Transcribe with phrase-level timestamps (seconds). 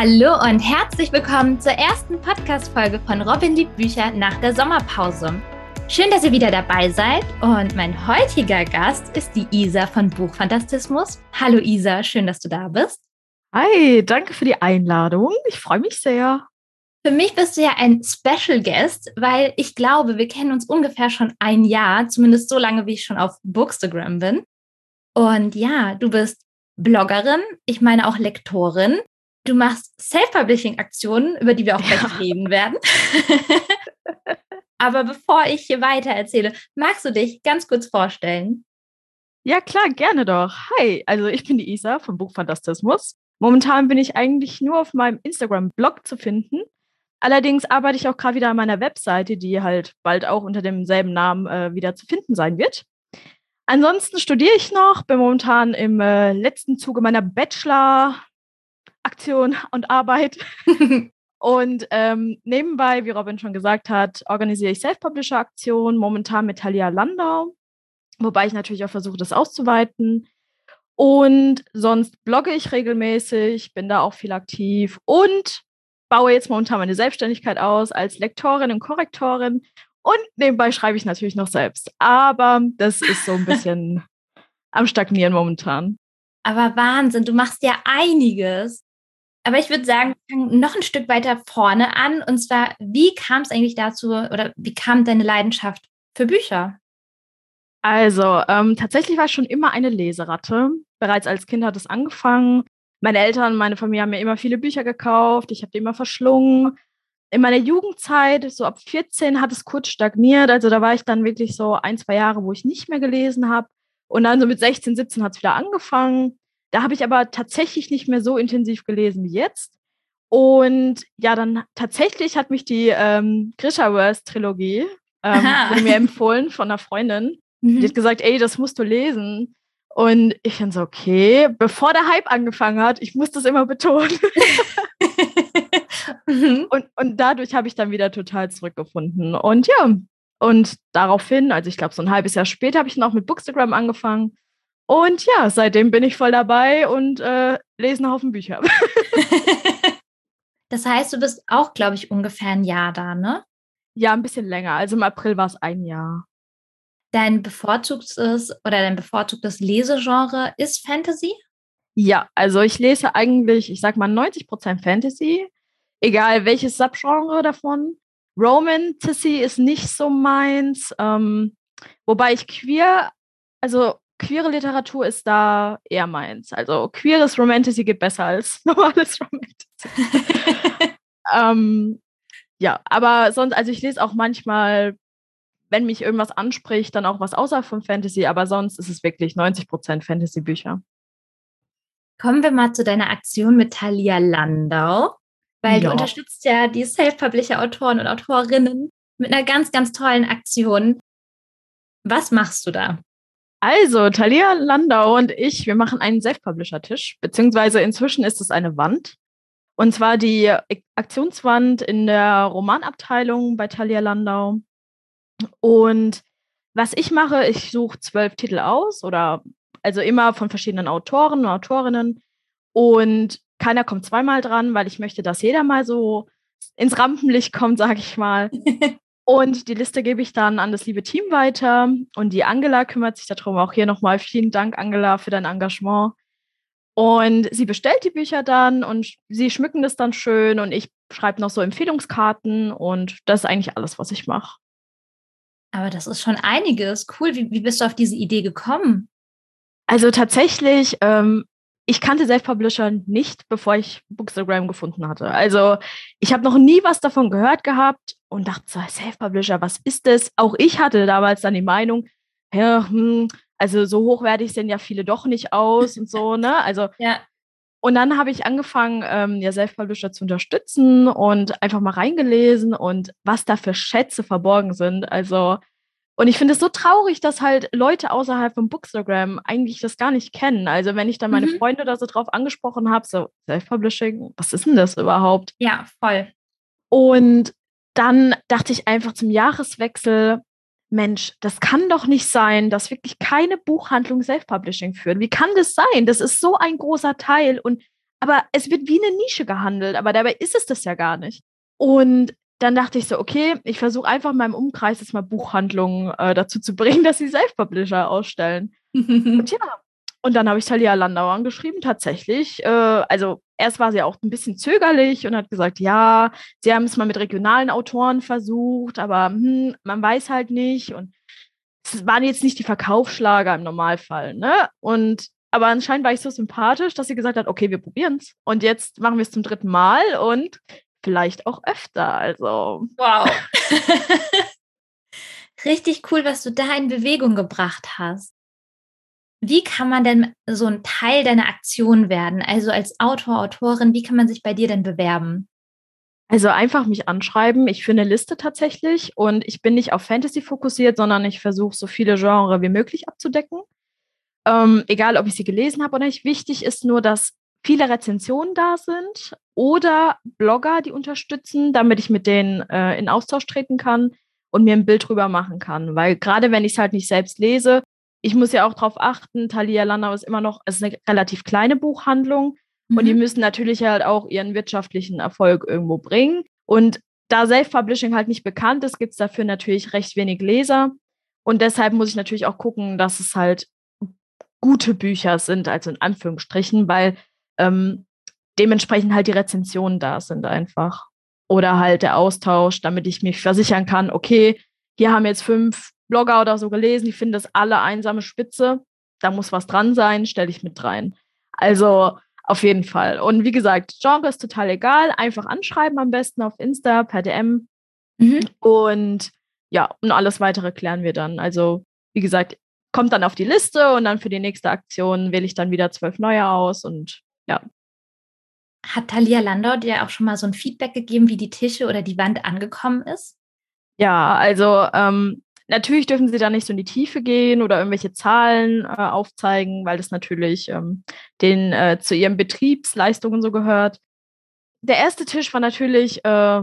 [0.00, 5.42] Hallo und herzlich willkommen zur ersten Podcast-Folge von Robin liebt Bücher nach der Sommerpause.
[5.88, 11.18] Schön, dass ihr wieder dabei seid und mein heutiger Gast ist die Isa von Buchfantastismus.
[11.32, 13.00] Hallo Isa, schön, dass du da bist.
[13.52, 15.32] Hi, danke für die Einladung.
[15.48, 16.46] Ich freue mich sehr.
[17.04, 21.10] Für mich bist du ja ein Special Guest, weil ich glaube, wir kennen uns ungefähr
[21.10, 24.44] schon ein Jahr, zumindest so lange, wie ich schon auf Bookstagram bin.
[25.16, 26.40] Und ja, du bist
[26.76, 29.00] Bloggerin, ich meine auch Lektorin
[29.48, 32.08] Du machst Self-Publishing-Aktionen, über die wir auch gleich ja.
[32.18, 32.76] reden werden.
[34.78, 38.66] Aber bevor ich hier weiter erzähle, magst du dich ganz kurz vorstellen?
[39.44, 40.54] Ja, klar, gerne doch.
[40.76, 43.16] Hi, also ich bin die Isa vom Buchfantastismus.
[43.38, 46.60] Momentan bin ich eigentlich nur auf meinem Instagram-Blog zu finden.
[47.20, 51.14] Allerdings arbeite ich auch gerade wieder an meiner Webseite, die halt bald auch unter demselben
[51.14, 52.84] Namen äh, wieder zu finden sein wird.
[53.64, 58.14] Ansonsten studiere ich noch, bin momentan im äh, letzten Zuge meiner Bachelor-
[59.08, 60.38] Aktion und Arbeit.
[61.38, 67.54] und ähm, nebenbei, wie Robin schon gesagt hat, organisiere ich Self-Publisher-Aktionen, momentan mit Talia Landau,
[68.18, 70.28] wobei ich natürlich auch versuche, das auszuweiten.
[70.94, 75.62] Und sonst blogge ich regelmäßig, bin da auch viel aktiv und
[76.10, 79.62] baue jetzt momentan meine Selbstständigkeit aus als Lektorin und Korrektorin.
[80.02, 81.92] Und nebenbei schreibe ich natürlich noch selbst.
[81.98, 84.04] Aber das ist so ein bisschen
[84.70, 85.98] am Stagnieren momentan.
[86.42, 88.82] Aber Wahnsinn, du machst ja einiges.
[89.48, 92.22] Aber ich würde sagen, wir fangen noch ein Stück weiter vorne an.
[92.22, 96.78] Und zwar, wie kam es eigentlich dazu oder wie kam deine Leidenschaft für Bücher?
[97.80, 100.68] Also, ähm, tatsächlich war ich schon immer eine Leseratte.
[101.00, 102.64] Bereits als Kind hat es angefangen.
[103.00, 105.50] Meine Eltern, meine Familie haben mir immer viele Bücher gekauft.
[105.50, 106.76] Ich habe die immer verschlungen.
[107.30, 110.50] In meiner Jugendzeit, so ab 14, hat es kurz stagniert.
[110.50, 113.48] Also da war ich dann wirklich so ein, zwei Jahre, wo ich nicht mehr gelesen
[113.48, 113.68] habe.
[114.08, 116.38] Und dann so mit 16, 17 hat es wieder angefangen.
[116.70, 119.74] Da habe ich aber tatsächlich nicht mehr so intensiv gelesen wie jetzt.
[120.30, 124.86] Und ja, dann tatsächlich hat mich die ähm, Grishaverse-Trilogie
[125.22, 125.44] ähm,
[125.82, 127.38] mir empfohlen von einer Freundin.
[127.60, 127.80] Mhm.
[127.80, 129.54] Die hat gesagt, ey, das musst du lesen.
[129.94, 134.10] Und ich dann so, okay, bevor der Hype angefangen hat, ich muss das immer betonen.
[136.26, 136.66] mhm.
[136.70, 139.34] und, und dadurch habe ich dann wieder total zurückgefunden.
[139.34, 139.96] Und ja,
[140.38, 143.26] und daraufhin, also ich glaube, so ein halbes Jahr später habe ich dann auch mit
[143.26, 144.36] Bookstagram angefangen.
[144.88, 148.62] Und ja, seitdem bin ich voll dabei und äh, lese einen Haufen Bücher.
[150.70, 153.44] das heißt, du bist auch, glaube ich, ungefähr ein Jahr da, ne?
[153.94, 154.72] Ja, ein bisschen länger.
[154.72, 156.24] Also im April war es ein Jahr.
[157.12, 161.34] Dein bevorzugtes oder dein bevorzugtes Lesegenre ist Fantasy?
[161.94, 165.46] Ja, also ich lese eigentlich, ich sag mal 90% Fantasy,
[166.00, 167.98] egal welches Subgenre davon.
[168.38, 171.56] Romantasy ist nicht so meins, ähm,
[172.06, 173.10] wobei ich queer,
[173.60, 176.52] also queere Literatur ist da eher meins.
[176.52, 180.24] Also queeres Romantasy geht besser als normales Romantasy.
[181.32, 182.00] ähm,
[182.58, 184.96] ja, aber sonst, also ich lese auch manchmal,
[185.70, 189.34] wenn mich irgendwas anspricht, dann auch was außerhalb von Fantasy, aber sonst ist es wirklich
[189.34, 190.82] 90% Fantasy-Bücher.
[192.20, 195.14] Kommen wir mal zu deiner Aktion mit Thalia Landau,
[195.62, 195.88] weil ja.
[195.88, 200.98] du unterstützt ja die Self-Publisher-Autoren und Autorinnen mit einer ganz, ganz tollen Aktion.
[202.04, 202.98] Was machst du da?
[203.60, 209.16] Also, Talia Landau und ich, wir machen einen Self-Publisher-Tisch, beziehungsweise inzwischen ist es eine Wand.
[209.76, 210.52] Und zwar die
[210.94, 214.58] Aktionswand in der Romanabteilung bei Talia Landau.
[215.60, 216.22] Und
[216.74, 219.42] was ich mache, ich suche zwölf Titel aus oder
[219.82, 222.22] also immer von verschiedenen Autoren und Autorinnen.
[222.72, 226.28] Und keiner kommt zweimal dran, weil ich möchte, dass jeder mal so
[226.76, 228.50] ins Rampenlicht kommt, sage ich mal.
[229.30, 231.92] Und die Liste gebe ich dann an das liebe Team weiter.
[232.16, 233.58] Und die Angela kümmert sich darum.
[233.58, 236.14] Auch hier nochmal vielen Dank, Angela, für dein Engagement.
[236.94, 241.42] Und sie bestellt die Bücher dann und sie schmücken das dann schön und ich schreibe
[241.42, 244.58] noch so Empfehlungskarten und das ist eigentlich alles, was ich mache.
[245.72, 247.06] Aber das ist schon einiges.
[247.20, 247.34] Cool.
[247.34, 249.10] Wie, wie bist du auf diese Idee gekommen?
[249.86, 251.44] Also tatsächlich ähm,
[251.88, 255.30] ich kannte Self-Publisher nicht, bevor ich Bookstagram gefunden hatte.
[255.30, 255.78] Also
[256.20, 260.30] ich habe noch nie was davon gehört gehabt und dachte so, Self-Publisher, was ist das?
[260.36, 262.06] Auch ich hatte damals dann die Meinung,
[262.52, 266.62] ja, hm, also so hochwertig sehen ja viele doch nicht aus und so, ne?
[266.62, 267.20] Also ja.
[267.80, 273.12] Und dann habe ich angefangen, ähm, ja, Self-Publisher zu unterstützen und einfach mal reingelesen und
[273.24, 275.10] was da für Schätze verborgen sind.
[275.10, 275.56] Also
[276.18, 280.10] und ich finde es so traurig, dass halt Leute außerhalb von Bookstagram eigentlich das gar
[280.10, 280.66] nicht kennen.
[280.66, 281.58] Also wenn ich dann meine mhm.
[281.58, 285.54] Freunde da so drauf angesprochen habe, so Self-Publishing, was ist denn das überhaupt?
[285.58, 286.26] Ja, voll.
[286.88, 287.54] Und
[287.94, 290.42] dann dachte ich einfach zum Jahreswechsel,
[290.90, 295.20] Mensch, das kann doch nicht sein, dass wirklich keine Buchhandlung Self-Publishing führt.
[295.20, 296.04] Wie kann das sein?
[296.04, 297.84] Das ist so ein großer Teil und
[298.18, 301.44] aber es wird wie eine Nische gehandelt, aber dabei ist es das ja gar nicht.
[301.76, 306.12] Und dann dachte ich so, okay, ich versuche einfach in meinem Umkreis jetzt mal Buchhandlungen
[306.18, 308.74] äh, dazu zu bringen, dass sie Self-Publisher ausstellen.
[308.94, 309.58] und ja,
[310.22, 312.64] und dann habe ich Talia Landau angeschrieben, tatsächlich.
[312.64, 316.32] Äh, also erst war sie auch ein bisschen zögerlich und hat gesagt, ja,
[316.62, 320.94] sie haben es mal mit regionalen Autoren versucht, aber hm, man weiß halt nicht.
[320.94, 321.14] Und
[321.84, 324.68] es waren jetzt nicht die Verkaufsschlager im Normalfall, ne?
[324.80, 328.34] Und aber anscheinend war ich so sympathisch, dass sie gesagt hat, okay, wir probieren es.
[328.44, 330.60] Und jetzt machen wir es zum dritten Mal und
[331.04, 332.14] vielleicht auch öfter.
[332.14, 332.86] Also.
[332.96, 333.30] Wow.
[335.64, 338.32] Richtig cool, was du da in Bewegung gebracht hast.
[339.40, 342.42] Wie kann man denn so ein Teil deiner Aktion werden?
[342.42, 345.48] Also als Autor, Autorin, wie kann man sich bei dir denn bewerben?
[346.28, 347.68] Also einfach mich anschreiben.
[347.68, 351.74] Ich führe eine Liste tatsächlich und ich bin nicht auf Fantasy fokussiert, sondern ich versuche
[351.74, 353.62] so viele Genres wie möglich abzudecken.
[354.46, 356.24] Ähm, egal, ob ich sie gelesen habe oder nicht.
[356.24, 357.32] Wichtig ist nur, dass
[357.64, 363.44] viele Rezensionen da sind oder Blogger, die unterstützen, damit ich mit denen äh, in Austausch
[363.44, 364.12] treten kann
[364.52, 365.96] und mir ein Bild drüber machen kann.
[365.96, 367.82] Weil gerade wenn ich es halt nicht selbst lese,
[368.22, 371.42] ich muss ja auch darauf achten, Thalia Landau ist immer noch, es ist eine relativ
[371.42, 372.56] kleine Buchhandlung
[372.86, 372.98] mhm.
[372.98, 373.18] und die mhm.
[373.18, 376.44] müssen natürlich halt auch ihren wirtschaftlichen Erfolg irgendwo bringen.
[376.64, 380.92] Und da Self-Publishing halt nicht bekannt ist, gibt es dafür natürlich recht wenig Leser.
[381.44, 383.66] Und deshalb muss ich natürlich auch gucken, dass es halt
[384.60, 387.16] gute Bücher sind, also in Anführungsstrichen, weil
[387.58, 388.06] ähm,
[388.58, 391.06] dementsprechend halt die Rezensionen da sind einfach.
[391.48, 394.60] Oder halt der Austausch, damit ich mich versichern kann, okay,
[394.98, 398.82] hier haben jetzt fünf Blogger oder so gelesen, die finden das alle einsame Spitze.
[399.20, 401.14] Da muss was dran sein, stelle ich mit rein.
[401.52, 403.20] Also auf jeden Fall.
[403.20, 405.12] Und wie gesagt, Genre ist total egal.
[405.16, 407.68] Einfach anschreiben am besten auf Insta, per DM.
[408.18, 408.40] Mhm.
[408.58, 409.30] Und
[409.70, 411.38] ja, und alles weitere klären wir dann.
[411.38, 411.84] Also,
[412.14, 412.56] wie gesagt,
[412.92, 415.90] kommt dann auf die Liste und dann für die nächste Aktion wähle ich dann wieder
[415.90, 417.60] zwölf neue aus und ja.
[418.86, 422.02] Hat Talia Landau dir auch schon mal so ein Feedback gegeben, wie die Tische oder
[422.02, 423.36] die Wand angekommen ist?
[423.98, 428.14] Ja, also ähm, Natürlich dürfen sie da nicht so in die Tiefe gehen oder irgendwelche
[428.14, 431.04] Zahlen äh, aufzeigen, weil das natürlich ähm,
[431.42, 434.00] den, äh, zu ihren Betriebsleistungen so gehört.
[434.80, 436.62] Der erste Tisch war natürlich, äh,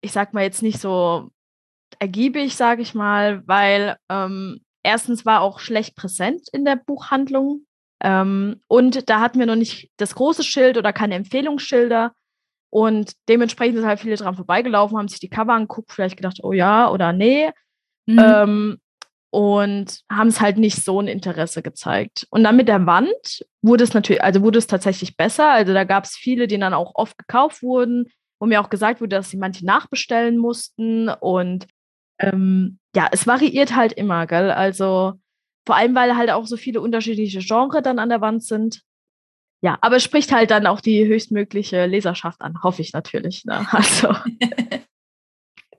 [0.00, 1.30] ich sag mal jetzt nicht so
[2.00, 7.65] ergiebig, sage ich mal, weil ähm, erstens war auch schlecht präsent in der Buchhandlung
[8.02, 12.12] ähm, und da hatten wir noch nicht das große Schild oder keine Empfehlungsschilder.
[12.70, 16.52] Und dementsprechend sind halt viele dran vorbeigelaufen, haben sich die Cover angeguckt, vielleicht gedacht, oh
[16.52, 17.50] ja oder nee.
[18.06, 18.18] Mhm.
[18.18, 18.78] Ähm,
[19.30, 22.26] und haben es halt nicht so ein Interesse gezeigt.
[22.30, 25.50] Und dann mit der Wand wurde es natürlich, also wurde es tatsächlich besser.
[25.50, 28.06] Also da gab es viele, die dann auch oft gekauft wurden,
[28.40, 31.08] wo mir auch gesagt wurde, dass sie manche nachbestellen mussten.
[31.08, 31.66] Und
[32.18, 34.50] ähm, ja, es variiert halt immer, gell?
[34.50, 35.14] Also
[35.66, 38.82] vor allem, weil halt auch so viele unterschiedliche Genres dann an der Wand sind.
[39.62, 43.44] Ja, aber es spricht halt dann auch die höchstmögliche Leserschaft an, hoffe ich natürlich.
[43.44, 43.66] Ne?
[43.72, 44.14] Also.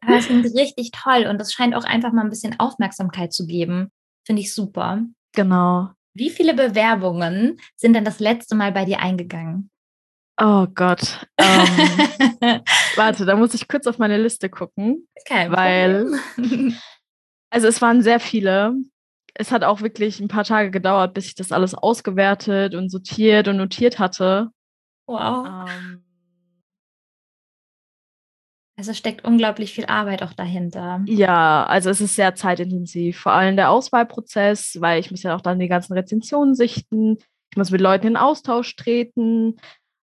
[0.06, 3.92] Das klingt richtig toll und das scheint auch einfach mal ein bisschen Aufmerksamkeit zu geben.
[4.25, 5.01] Finde ich super.
[5.34, 5.89] Genau.
[6.13, 9.69] Wie viele Bewerbungen sind denn das letzte Mal bei dir eingegangen?
[10.39, 11.28] Oh Gott.
[11.38, 11.68] Ähm,
[12.95, 15.07] warte, da muss ich kurz auf meine Liste gucken.
[15.25, 16.07] Kein weil,
[17.50, 18.75] also es waren sehr viele.
[19.39, 23.48] Es hat auch wirklich ein paar Tage gedauert, bis ich das alles ausgewertet und sortiert
[23.48, 24.50] und notiert hatte.
[25.06, 25.67] Wow.
[25.70, 26.03] Ähm,
[28.77, 31.01] also steckt unglaublich viel Arbeit auch dahinter.
[31.08, 35.41] Ja, also es ist sehr zeitintensiv, vor allem der Auswahlprozess, weil ich muss ja auch
[35.41, 37.17] dann die ganzen Rezensionen sichten,
[37.51, 39.56] ich muss mit Leuten in Austausch treten,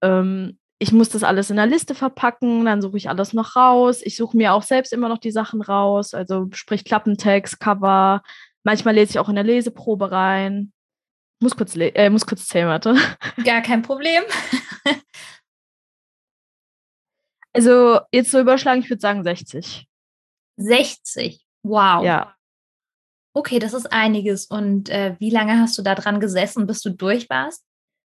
[0.03, 4.01] ähm, ich muss das alles in der Liste verpacken, dann suche ich alles noch raus.
[4.05, 8.23] Ich suche mir auch selbst immer noch die Sachen raus, also sprich Klappentext, Cover.
[8.69, 10.75] Manchmal lese ich auch in der Leseprobe rein.
[11.41, 12.97] Muss kurz, äh, muss kurz zählen, warte.
[13.45, 14.23] Gar kein Problem.
[17.55, 19.89] Also jetzt so überschlagen, ich würde sagen 60.
[20.59, 22.05] 60, wow.
[22.05, 22.37] Ja.
[23.35, 24.47] Okay, das ist einiges.
[24.47, 27.65] Und äh, wie lange hast du da dran gesessen, bis du durch warst?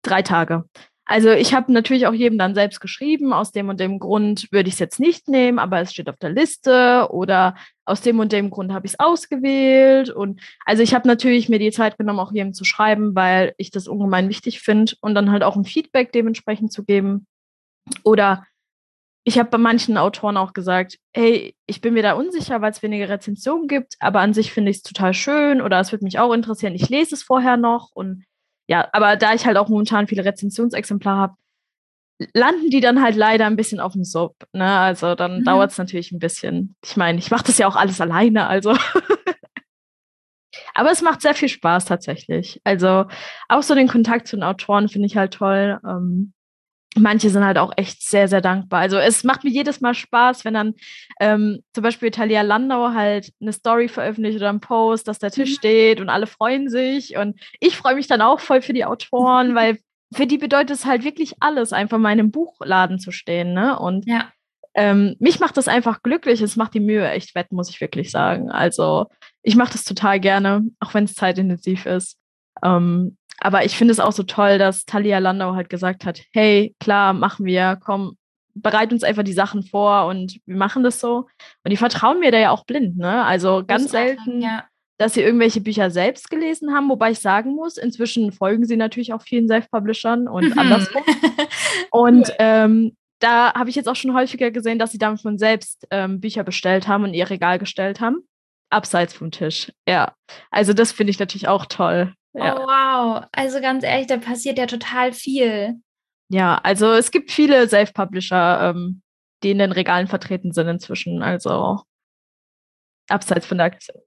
[0.02, 0.68] Drei Tage.
[1.10, 4.68] Also ich habe natürlich auch jedem dann selbst geschrieben, aus dem und dem Grund würde
[4.68, 8.30] ich es jetzt nicht nehmen, aber es steht auf der Liste oder aus dem und
[8.30, 10.10] dem Grund habe ich es ausgewählt.
[10.10, 13.72] Und also ich habe natürlich mir die Zeit genommen, auch jedem zu schreiben, weil ich
[13.72, 17.26] das ungemein wichtig finde und dann halt auch ein Feedback dementsprechend zu geben.
[18.04, 18.46] Oder
[19.24, 22.84] ich habe bei manchen Autoren auch gesagt, hey, ich bin mir da unsicher, weil es
[22.84, 26.20] weniger Rezensionen gibt, aber an sich finde ich es total schön oder es würde mich
[26.20, 26.76] auch interessieren.
[26.76, 28.22] Ich lese es vorher noch und
[28.70, 31.34] ja, aber da ich halt auch momentan viele Rezensionsexemplare habe,
[32.34, 34.36] landen die dann halt leider ein bisschen auf dem Sub.
[34.52, 34.64] Ne?
[34.64, 35.44] Also dann mhm.
[35.44, 36.76] dauert es natürlich ein bisschen.
[36.84, 38.76] Ich meine, ich mache das ja auch alles alleine, also.
[40.74, 42.60] aber es macht sehr viel Spaß tatsächlich.
[42.62, 43.06] Also
[43.48, 45.80] auch so den Kontakt zu den Autoren finde ich halt toll.
[45.84, 46.32] Ähm,
[46.96, 48.80] manche sind halt auch echt sehr, sehr dankbar.
[48.80, 50.74] Also es macht mir jedes Mal Spaß, wenn dann
[51.20, 55.50] ähm, zum Beispiel Talia Landau halt eine Story veröffentlicht oder einen Post, dass der Tisch
[55.50, 55.54] mhm.
[55.54, 57.16] steht und alle freuen sich.
[57.16, 59.78] Und ich freue mich dann auch voll für die Autoren, weil
[60.12, 63.54] für die bedeutet es halt wirklich alles, einfach mal in einem Buchladen zu stehen.
[63.54, 63.78] Ne?
[63.78, 64.32] Und ja.
[64.74, 66.40] ähm, mich macht das einfach glücklich.
[66.40, 68.50] Es macht die Mühe echt wett, muss ich wirklich sagen.
[68.50, 69.06] Also
[69.42, 72.18] ich mache das total gerne, auch wenn es zeitintensiv ist.
[72.64, 76.74] Ähm, aber ich finde es auch so toll, dass Talia Landau halt gesagt hat, hey,
[76.78, 78.16] klar, machen wir, komm,
[78.54, 81.26] bereit uns einfach die Sachen vor und wir machen das so.
[81.64, 83.24] Und die vertrauen mir da ja auch blind, ne?
[83.24, 84.64] Also ganz selten, ja.
[84.98, 89.12] dass sie irgendwelche Bücher selbst gelesen haben, wobei ich sagen muss, inzwischen folgen sie natürlich
[89.12, 90.58] auch vielen Self-Publishern und mhm.
[90.58, 91.02] andersrum.
[91.90, 95.86] und ähm, da habe ich jetzt auch schon häufiger gesehen, dass sie damit von selbst
[95.90, 98.26] ähm, Bücher bestellt haben und ihr Regal gestellt haben.
[98.70, 99.72] Abseits vom Tisch.
[99.86, 100.14] Ja.
[100.50, 102.14] Also das finde ich natürlich auch toll.
[102.32, 102.56] Ja.
[102.56, 103.24] Oh, wow.
[103.32, 105.80] Also ganz ehrlich, da passiert ja total viel.
[106.28, 109.02] Ja, also es gibt viele Self-Publisher, ähm,
[109.42, 111.22] die in den Regalen vertreten sind inzwischen.
[111.22, 111.80] Also
[113.08, 114.00] abseits von der Aktion.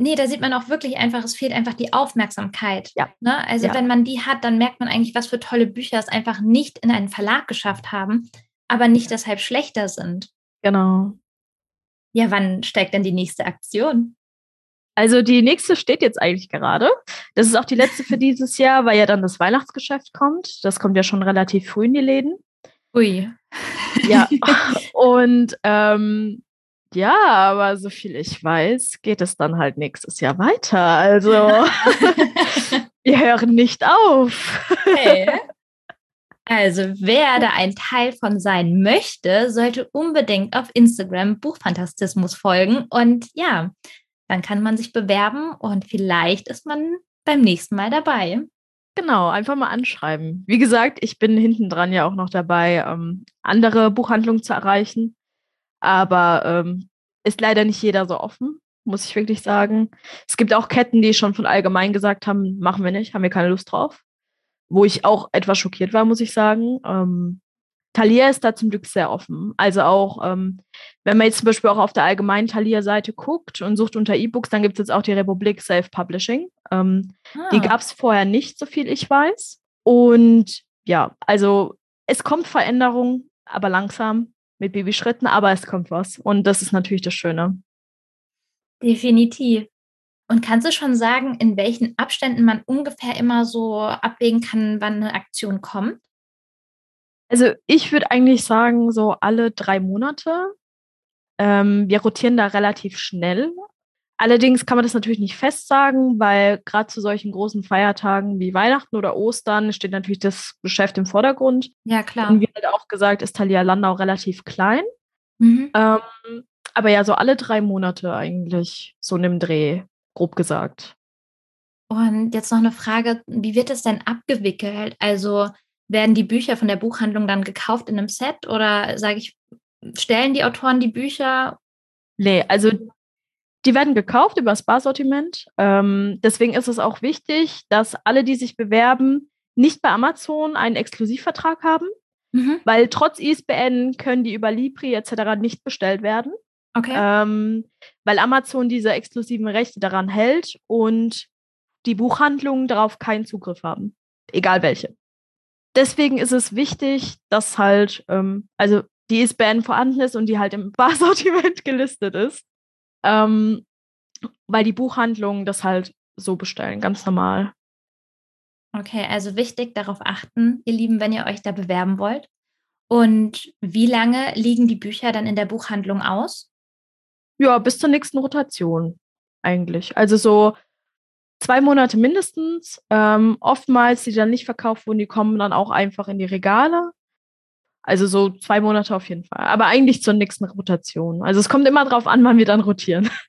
[0.00, 2.92] Nee, da sieht man auch wirklich einfach, es fehlt einfach die Aufmerksamkeit.
[2.94, 3.12] Ja.
[3.20, 3.46] Ne?
[3.48, 3.74] Also ja.
[3.74, 6.78] wenn man die hat, dann merkt man eigentlich, was für tolle Bücher es einfach nicht
[6.78, 8.30] in einen Verlag geschafft haben,
[8.68, 10.30] aber nicht deshalb schlechter sind.
[10.62, 11.14] Genau.
[12.12, 14.16] Ja, wann steigt denn die nächste Aktion?
[14.98, 16.90] Also die nächste steht jetzt eigentlich gerade.
[17.36, 20.64] Das ist auch die letzte für dieses Jahr, weil ja dann das Weihnachtsgeschäft kommt.
[20.64, 22.36] Das kommt ja schon relativ früh in die Läden.
[22.96, 23.30] Ui.
[24.08, 24.28] Ja.
[24.92, 26.42] Und ähm,
[26.92, 30.80] ja, aber so viel ich weiß, geht es dann halt nächstes Jahr weiter.
[30.80, 31.30] Also
[33.04, 34.66] wir hören nicht auf.
[34.82, 35.30] Hey.
[36.44, 42.86] Also wer da ein Teil von sein möchte, sollte unbedingt auf Instagram Buchfantastismus folgen.
[42.90, 43.70] Und ja,
[44.28, 48.42] dann kann man sich bewerben und vielleicht ist man beim nächsten Mal dabei.
[48.94, 50.44] Genau, einfach mal anschreiben.
[50.46, 55.14] Wie gesagt, ich bin hinten dran ja auch noch dabei, ähm, andere Buchhandlungen zu erreichen.
[55.80, 56.88] Aber ähm,
[57.24, 59.90] ist leider nicht jeder so offen, muss ich wirklich sagen.
[60.28, 63.30] Es gibt auch Ketten, die schon von allgemein gesagt haben, machen wir nicht, haben wir
[63.30, 64.02] keine Lust drauf.
[64.68, 66.80] Wo ich auch etwas schockiert war, muss ich sagen.
[66.84, 67.40] Ähm,
[67.92, 69.54] Thalia ist da zum Glück sehr offen.
[69.56, 70.60] Also auch, ähm,
[71.04, 74.50] wenn man jetzt zum Beispiel auch auf der allgemeinen Thalia-Seite guckt und sucht unter E-Books,
[74.50, 76.48] dann gibt es jetzt auch die Republik Self-Publishing.
[76.70, 77.48] Ähm, ah.
[77.52, 79.60] Die gab es vorher nicht, so viel ich weiß.
[79.84, 81.76] Und ja, also
[82.06, 86.18] es kommt Veränderung, aber langsam mit Babyschritten, aber es kommt was.
[86.18, 87.60] Und das ist natürlich das Schöne.
[88.82, 89.66] Definitiv.
[90.30, 95.02] Und kannst du schon sagen, in welchen Abständen man ungefähr immer so abwägen kann, wann
[95.02, 96.00] eine Aktion kommt?
[97.28, 100.54] Also ich würde eigentlich sagen, so alle drei Monate.
[101.38, 103.52] Ähm, wir rotieren da relativ schnell.
[104.20, 108.52] Allerdings kann man das natürlich nicht fest sagen, weil gerade zu solchen großen Feiertagen wie
[108.52, 111.70] Weihnachten oder Ostern steht natürlich das Geschäft im Vordergrund.
[111.84, 112.30] Ja, klar.
[112.30, 114.82] Und wie halt auch gesagt, ist Thalia Landau relativ klein.
[115.38, 115.70] Mhm.
[115.72, 116.44] Ähm,
[116.74, 119.82] aber ja, so alle drei Monate eigentlich, so in dem Dreh,
[120.14, 120.96] grob gesagt.
[121.88, 124.96] Und jetzt noch eine Frage, wie wird das denn abgewickelt?
[124.98, 125.48] Also
[125.88, 129.36] werden die Bücher von der Buchhandlung dann gekauft in einem Set oder sage ich,
[129.94, 131.58] stellen die Autoren die Bücher?
[132.18, 132.70] Nee, also
[133.64, 135.46] die werden gekauft über das Barsortiment.
[135.56, 140.76] Ähm, deswegen ist es auch wichtig, dass alle, die sich bewerben, nicht bei Amazon einen
[140.76, 141.86] Exklusivvertrag haben,
[142.32, 142.60] mhm.
[142.64, 145.40] weil trotz ISBN können die über Libri etc.
[145.40, 146.32] nicht bestellt werden.
[146.74, 146.94] Okay.
[146.94, 147.64] Ähm,
[148.04, 151.26] weil Amazon diese exklusiven Rechte daran hält und
[151.86, 153.96] die Buchhandlungen darauf keinen Zugriff haben.
[154.32, 154.94] Egal welche
[155.78, 160.52] deswegen ist es wichtig, dass halt, ähm, also die ISBN vorhanden ist und die halt
[160.52, 162.44] im Barsortiment gelistet ist.
[163.04, 163.64] Ähm,
[164.48, 167.52] weil die Buchhandlungen das halt so bestellen, ganz normal.
[168.76, 172.28] Okay, also wichtig darauf achten, ihr Lieben, wenn ihr euch da bewerben wollt.
[172.90, 176.50] Und wie lange liegen die Bücher dann in der Buchhandlung aus?
[177.38, 178.98] Ja, bis zur nächsten Rotation
[179.42, 179.96] eigentlich.
[179.96, 180.56] Also so
[181.40, 182.82] zwei Monate mindestens.
[182.90, 186.92] Ähm, oftmals, die dann nicht verkauft wurden, die kommen dann auch einfach in die Regale.
[187.82, 189.46] Also so zwei Monate auf jeden Fall.
[189.46, 191.22] Aber eigentlich zur nächsten Rotation.
[191.22, 193.10] Also es kommt immer darauf an, wann wir dann rotieren.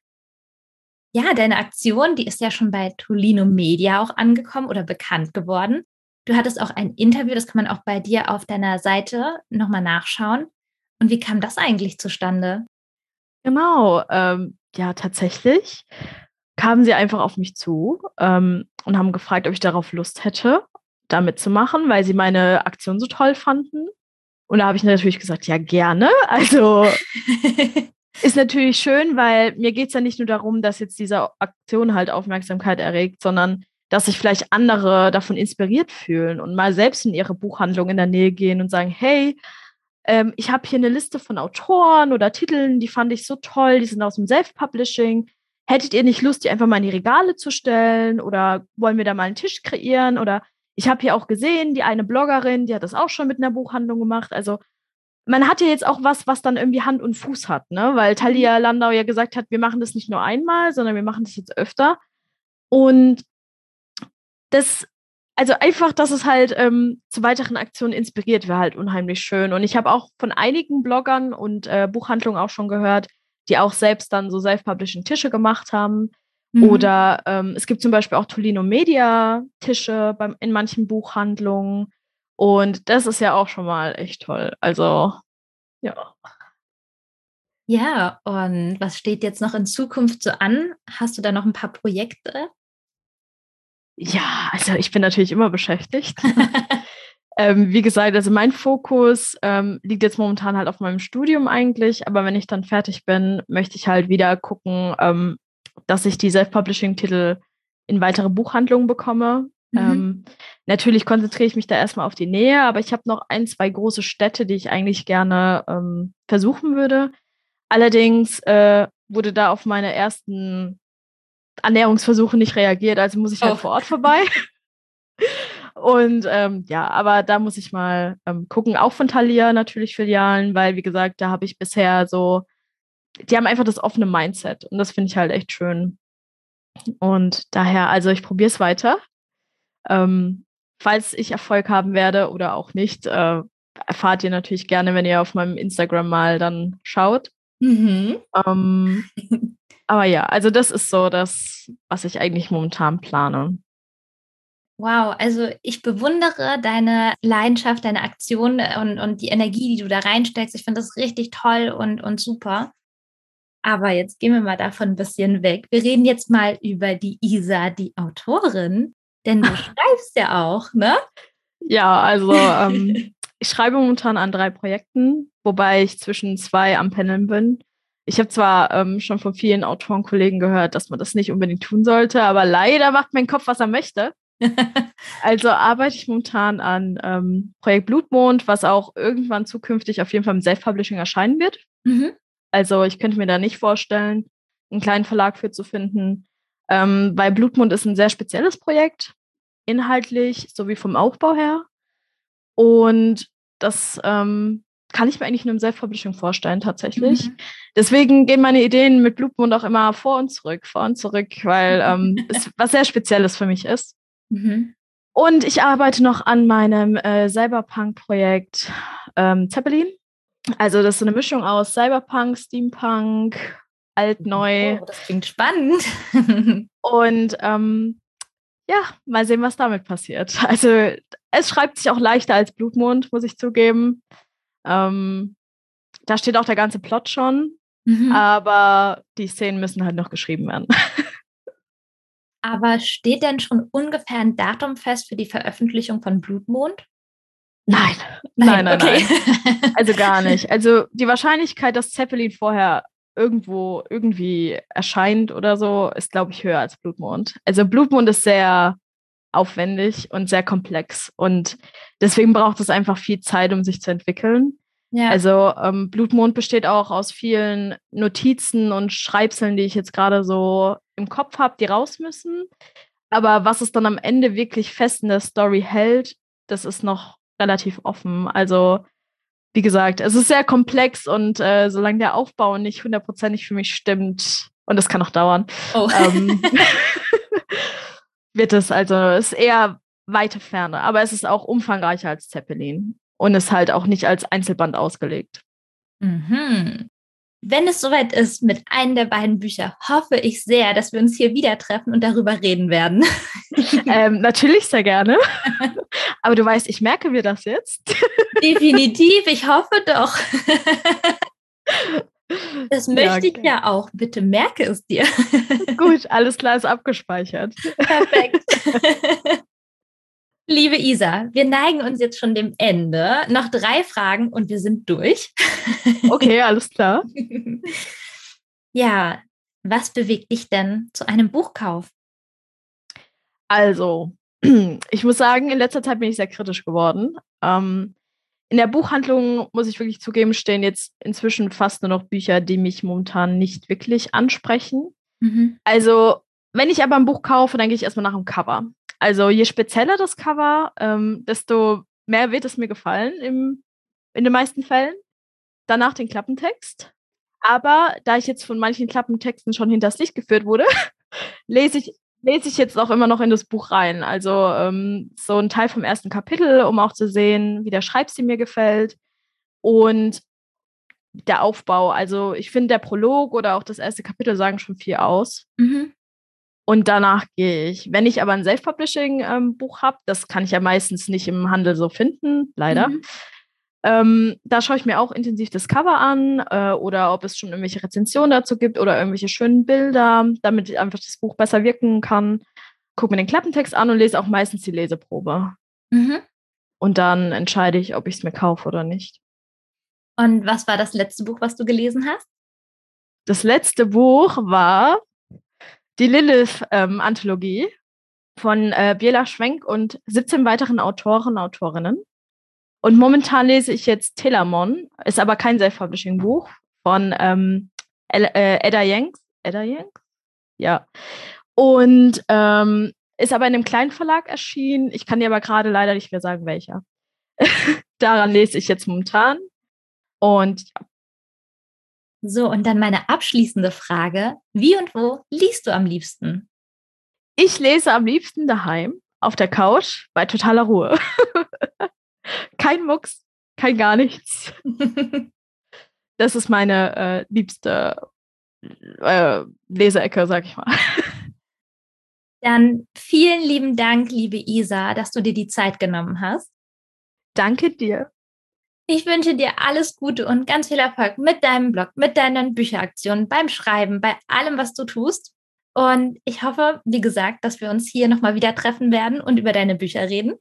[1.11, 5.83] Ja, deine Aktion, die ist ja schon bei Tolino Media auch angekommen oder bekannt geworden.
[6.25, 9.81] Du hattest auch ein Interview, das kann man auch bei dir auf deiner Seite nochmal
[9.81, 10.45] nachschauen.
[11.01, 12.67] Und wie kam das eigentlich zustande?
[13.43, 15.83] Genau, ähm, ja, tatsächlich
[16.59, 20.65] kamen sie einfach auf mich zu ähm, und haben gefragt, ob ich darauf Lust hätte,
[21.07, 23.87] da mitzumachen, weil sie meine Aktion so toll fanden.
[24.47, 26.09] Und da habe ich natürlich gesagt, ja, gerne.
[26.27, 26.85] Also
[28.21, 31.93] ist natürlich schön, weil mir geht es ja nicht nur darum, dass jetzt diese Aktion
[31.93, 37.13] halt Aufmerksamkeit erregt, sondern dass sich vielleicht andere davon inspiriert fühlen und mal selbst in
[37.13, 39.37] ihre Buchhandlung in der Nähe gehen und sagen, hey,
[40.05, 43.79] ähm, ich habe hier eine Liste von Autoren oder Titeln, die fand ich so toll,
[43.79, 45.29] die sind aus dem Self-Publishing.
[45.69, 49.05] Hättet ihr nicht Lust, die einfach mal in die Regale zu stellen oder wollen wir
[49.05, 50.17] da mal einen Tisch kreieren?
[50.17, 50.41] Oder
[50.75, 53.51] ich habe hier auch gesehen, die eine Bloggerin, die hat das auch schon mit einer
[53.51, 54.33] Buchhandlung gemacht.
[54.33, 54.57] Also
[55.27, 57.91] man hat ja jetzt auch was, was dann irgendwie Hand und Fuß hat, ne?
[57.93, 61.23] Weil Talia Landau ja gesagt hat, wir machen das nicht nur einmal, sondern wir machen
[61.23, 61.99] das jetzt öfter.
[62.69, 63.23] Und
[64.49, 64.87] das,
[65.35, 69.53] also einfach, dass es halt ähm, zu weiteren Aktionen inspiriert, wäre halt unheimlich schön.
[69.53, 73.05] Und ich habe auch von einigen Bloggern und äh, Buchhandlungen auch schon gehört,
[73.49, 76.11] die auch selbst dann so Self-Publishing-Tische gemacht haben.
[76.51, 76.63] Mhm.
[76.63, 81.93] Oder ähm, es gibt zum Beispiel auch Tolino Media-Tische in manchen Buchhandlungen.
[82.35, 84.55] Und das ist ja auch schon mal echt toll.
[84.61, 85.13] Also,
[85.81, 86.13] ja.
[87.67, 90.73] Ja, und was steht jetzt noch in Zukunft so an?
[90.89, 92.49] Hast du da noch ein paar Projekte?
[93.95, 96.17] Ja, also ich bin natürlich immer beschäftigt.
[97.39, 102.05] ähm, wie gesagt, also mein Fokus ähm, liegt jetzt momentan halt auf meinem Studium eigentlich,
[102.05, 105.37] aber wenn ich dann fertig bin, möchte ich halt wieder gucken, ähm,
[105.87, 107.37] dass ich die Self-Publishing-Titel
[107.87, 109.47] in weitere Buchhandlungen bekomme.
[109.71, 109.79] Mhm.
[109.79, 110.25] Ähm,
[110.65, 113.69] natürlich konzentriere ich mich da erstmal auf die Nähe, aber ich habe noch ein, zwei
[113.69, 117.13] große Städte, die ich eigentlich gerne ähm, versuchen würde.
[117.69, 120.77] Allerdings äh, wurde da auf meine ersten
[121.63, 123.57] Ernährungsversuche nicht reagiert, also muss ich halt oh.
[123.57, 124.25] vor Ort vorbei.
[125.81, 130.53] Und ähm, ja, aber da muss ich mal ähm, gucken, auch von Thalia natürlich Filialen,
[130.53, 132.43] weil wie gesagt, da habe ich bisher so,
[133.21, 135.97] die haben einfach das offene Mindset und das finde ich halt echt schön.
[136.99, 138.97] Und daher, also ich probiere es weiter.
[139.87, 140.45] Ähm,
[140.81, 143.41] falls ich Erfolg haben werde oder auch nicht, äh,
[143.85, 147.31] erfahrt ihr natürlich gerne, wenn ihr auf meinem Instagram mal dann schaut.
[147.59, 148.17] Mhm.
[148.45, 149.05] Ähm,
[149.87, 153.57] aber ja, also das ist so das, was ich eigentlich momentan plane.
[154.79, 159.99] Wow, also ich bewundere deine Leidenschaft, deine Aktion und, und die Energie, die du da
[159.99, 160.55] reinsteckst.
[160.55, 162.71] Ich finde das richtig toll und, und super.
[163.61, 165.67] Aber jetzt gehen wir mal davon ein bisschen weg.
[165.69, 170.95] Wir reden jetzt mal über die Isa, die Autorin, denn du schreibst ja auch, ne?
[171.59, 177.27] Ja, also ähm, ich schreibe momentan an drei Projekten, wobei ich zwischen zwei am Pendeln
[177.27, 177.59] bin.
[178.05, 181.83] Ich habe zwar ähm, schon von vielen Autorenkollegen gehört, dass man das nicht unbedingt tun
[181.83, 184.13] sollte, aber leider macht mein Kopf, was er möchte.
[185.23, 190.35] also arbeite ich momentan an ähm, Projekt Blutmond, was auch irgendwann zukünftig auf jeden Fall
[190.35, 191.59] im Self-Publishing erscheinen wird.
[191.83, 192.11] Mhm.
[192.51, 194.29] Also ich könnte mir da nicht vorstellen,
[194.71, 196.27] einen kleinen Verlag für zu finden,
[196.69, 199.13] ähm, weil Blutmond ist ein sehr spezielles Projekt,
[199.65, 201.65] inhaltlich sowie vom Aufbau her.
[202.55, 203.27] Und
[203.59, 207.27] das ähm, kann ich mir eigentlich nur im Self-Publishing vorstellen, tatsächlich.
[207.27, 207.37] Mhm.
[207.75, 211.81] Deswegen gehen meine Ideen mit Blutmond auch immer vor und zurück, vor und zurück, weil
[211.83, 213.95] ähm, es was sehr Spezielles für mich ist.
[214.29, 214.75] Mhm.
[215.13, 218.71] Und ich arbeite noch an meinem äh, Cyberpunk-Projekt
[219.15, 219.87] ähm, Zeppelin.
[220.57, 223.37] Also das ist so eine Mischung aus Cyberpunk, Steampunk,
[223.95, 224.79] alt, neu.
[224.81, 225.83] Oh, das klingt spannend.
[226.81, 227.99] und ähm,
[228.69, 230.41] ja, mal sehen, was damit passiert.
[230.47, 230.91] Also
[231.31, 234.01] es schreibt sich auch leichter als Blutmond, muss ich zugeben.
[234.65, 235.35] Ähm,
[236.05, 237.51] da steht auch der ganze Plot schon,
[237.85, 238.11] mhm.
[238.11, 240.67] aber die Szenen müssen halt noch geschrieben werden.
[242.41, 246.85] Aber steht denn schon ungefähr ein Datum fest für die Veröffentlichung von Blutmond?
[247.65, 247.95] Nein,
[248.35, 249.05] nein, nein, okay.
[249.07, 249.73] nein.
[249.75, 250.49] Also gar nicht.
[250.49, 252.83] Also die Wahrscheinlichkeit, dass Zeppelin vorher
[253.15, 257.35] irgendwo irgendwie erscheint oder so, ist, glaube ich, höher als Blutmond.
[257.45, 258.77] Also Blutmond ist sehr
[259.31, 261.11] aufwendig und sehr komplex.
[261.15, 261.57] Und
[262.01, 264.57] deswegen braucht es einfach viel Zeit, um sich zu entwickeln.
[264.91, 265.09] Ja.
[265.09, 270.77] Also ähm, Blutmond besteht auch aus vielen Notizen und Schreibseln, die ich jetzt gerade so
[270.95, 272.45] im Kopf habe, die raus müssen.
[273.11, 276.15] Aber was es dann am Ende wirklich fest in der Story hält,
[276.47, 278.27] das ist noch relativ offen.
[278.27, 278.79] Also
[279.53, 283.73] wie gesagt, es ist sehr komplex und äh, solange der Aufbau nicht hundertprozentig für mich
[283.73, 285.89] stimmt, und das kann auch dauern, oh.
[286.05, 286.41] ähm,
[288.33, 293.35] wird es also, ist eher weite Ferne, aber es ist auch umfangreicher als Zeppelin und
[293.35, 295.41] ist halt auch nicht als Einzelband ausgelegt.
[295.99, 296.89] Mhm.
[297.41, 301.15] Wenn es soweit ist mit einem der beiden Bücher, hoffe ich sehr, dass wir uns
[301.15, 303.05] hier wieder treffen und darüber reden werden.
[303.85, 305.17] ähm, natürlich sehr gerne.
[306.21, 307.81] Aber du weißt, ich merke mir das jetzt.
[308.43, 310.17] Definitiv, ich hoffe doch.
[312.69, 313.33] Das möchte ja, okay.
[313.35, 313.89] ich ja auch.
[313.91, 315.03] Bitte merke es dir.
[315.77, 317.55] Gut, alles klar ist abgespeichert.
[317.77, 318.45] Perfekt.
[320.51, 323.17] Liebe Isa, wir neigen uns jetzt schon dem Ende.
[323.29, 325.33] Noch drei Fragen und wir sind durch.
[326.09, 327.03] Okay, alles klar.
[328.73, 329.21] Ja,
[329.63, 331.89] was bewegt dich denn zu einem Buchkauf?
[333.47, 334.13] Also,
[334.91, 337.15] ich muss sagen, in letzter Zeit bin ich sehr kritisch geworden.
[337.43, 337.95] Ähm,
[338.49, 342.57] in der Buchhandlung, muss ich wirklich zugeben, stehen jetzt inzwischen fast nur noch Bücher, die
[342.57, 344.95] mich momentan nicht wirklich ansprechen.
[345.19, 345.59] Mhm.
[345.63, 346.21] Also,
[346.53, 348.65] wenn ich aber ein Buch kaufe, dann gehe ich erstmal nach dem Cover.
[348.99, 353.63] Also, je spezieller das Cover, ähm, desto mehr wird es mir gefallen im,
[354.13, 354.95] in den meisten Fällen.
[355.67, 356.91] Danach den Klappentext.
[357.41, 360.65] Aber da ich jetzt von manchen Klappentexten schon hinters Licht geführt wurde,
[361.47, 364.03] lese ich lese ich jetzt auch immer noch in das Buch rein.
[364.03, 368.25] Also ähm, so ein Teil vom ersten Kapitel, um auch zu sehen, wie der Schreibstil
[368.25, 368.97] mir gefällt
[369.61, 370.21] und
[371.13, 371.91] der Aufbau.
[371.91, 375.47] Also ich finde, der Prolog oder auch das erste Kapitel sagen schon viel aus.
[375.57, 375.93] Mhm.
[376.69, 377.91] Und danach gehe ich.
[377.91, 381.75] Wenn ich aber ein Self-Publishing-Buch ähm, habe, das kann ich ja meistens nicht im Handel
[381.75, 382.89] so finden, leider.
[382.89, 383.01] Mhm.
[383.83, 387.49] Ähm, da schaue ich mir auch intensiv das Cover an äh, oder ob es schon
[387.49, 392.43] irgendwelche Rezensionen dazu gibt oder irgendwelche schönen Bilder, damit einfach das Buch besser wirken kann.
[392.95, 395.55] Gucke mir den Klappentext an und lese auch meistens die Leseprobe.
[395.89, 396.19] Mhm.
[396.79, 399.21] Und dann entscheide ich, ob ich es mir kaufe oder nicht.
[400.19, 402.27] Und was war das letzte Buch, was du gelesen hast?
[403.25, 404.99] Das letzte Buch war
[405.99, 407.69] die Lilith-Anthologie ähm,
[408.39, 412.03] von äh, Biela Schwenk und 17 weiteren Autoren und Autorinnen.
[412.81, 416.49] Und momentan lese ich jetzt Telamon, ist aber kein Self-Publishing-Buch
[416.83, 417.69] von ähm,
[418.07, 419.21] äh, Edda Yanks.
[419.43, 420.01] Edda Yanks?
[420.57, 420.87] Ja.
[421.55, 424.91] Und ähm, ist aber in einem kleinen Verlag erschienen.
[424.91, 426.83] Ich kann dir aber gerade leider nicht mehr sagen, welcher.
[427.99, 429.39] Daran lese ich jetzt momentan.
[430.19, 430.88] Und ja.
[432.21, 434.35] So, und dann meine abschließende Frage.
[434.53, 436.49] Wie und wo liest du am liebsten?
[437.35, 440.99] Ich lese am liebsten daheim, auf der Couch, bei totaler Ruhe.
[442.57, 444.53] kein Mucks, kein gar nichts.
[446.17, 448.09] das ist meine äh, liebste
[448.61, 450.65] äh, Leseecke, sag ich mal.
[452.41, 456.51] Dann vielen lieben Dank, liebe Isa, dass du dir die Zeit genommen hast.
[457.35, 458.11] Danke dir.
[458.91, 463.29] Ich wünsche dir alles Gute und ganz viel Erfolg mit deinem Blog, mit deinen Bücheraktionen,
[463.29, 465.31] beim Schreiben, bei allem, was du tust.
[465.75, 469.51] Und ich hoffe, wie gesagt, dass wir uns hier nochmal wieder treffen werden und über
[469.51, 470.37] deine Bücher reden.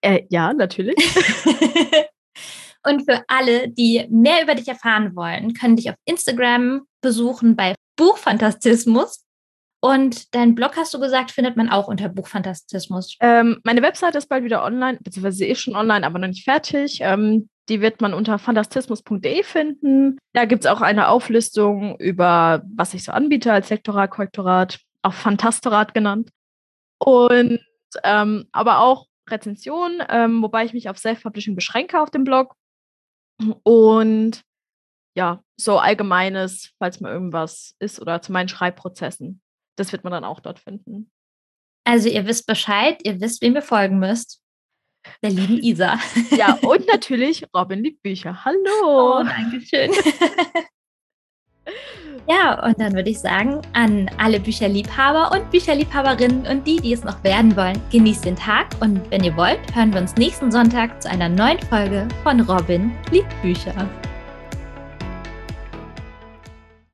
[0.00, 0.94] Äh, ja, natürlich.
[2.86, 7.74] und für alle, die mehr über dich erfahren wollen, können dich auf Instagram besuchen bei
[7.96, 9.24] Buchfantastismus.
[9.84, 13.16] Und dein Blog, hast du gesagt, findet man auch unter Buchfantastismus.
[13.20, 16.44] Ähm, meine Website ist bald wieder online, beziehungsweise sie ist schon online, aber noch nicht
[16.44, 17.00] fertig.
[17.00, 20.18] Ähm, die wird man unter fantastismus.de finden.
[20.34, 25.14] Da gibt es auch eine Auflistung über, was ich so anbiete als Lektorat, Korrektorat, auch
[25.14, 26.30] Fantastorat genannt.
[26.98, 27.58] Und
[28.04, 32.54] ähm, aber auch Rezension, ähm, wobei ich mich auf Self-Publishing beschränke auf dem Blog.
[33.64, 34.42] Und
[35.16, 39.41] ja, so allgemeines, falls mal irgendwas ist oder zu meinen Schreibprozessen.
[39.76, 41.10] Das wird man dann auch dort finden.
[41.84, 44.40] Also ihr wisst Bescheid, ihr wisst, wem ihr folgen müsst.
[45.22, 45.98] Der lieben Isa.
[46.30, 48.44] Ja, und natürlich Robin liebt Bücher.
[48.44, 49.18] Hallo.
[49.20, 49.90] Oh, danke schön.
[52.28, 57.02] Ja, und dann würde ich sagen, an alle Bücherliebhaber und Bücherliebhaberinnen und die, die es
[57.02, 61.02] noch werden wollen, genießt den Tag und wenn ihr wollt, hören wir uns nächsten Sonntag
[61.02, 63.74] zu einer neuen Folge von Robin liebt Bücher.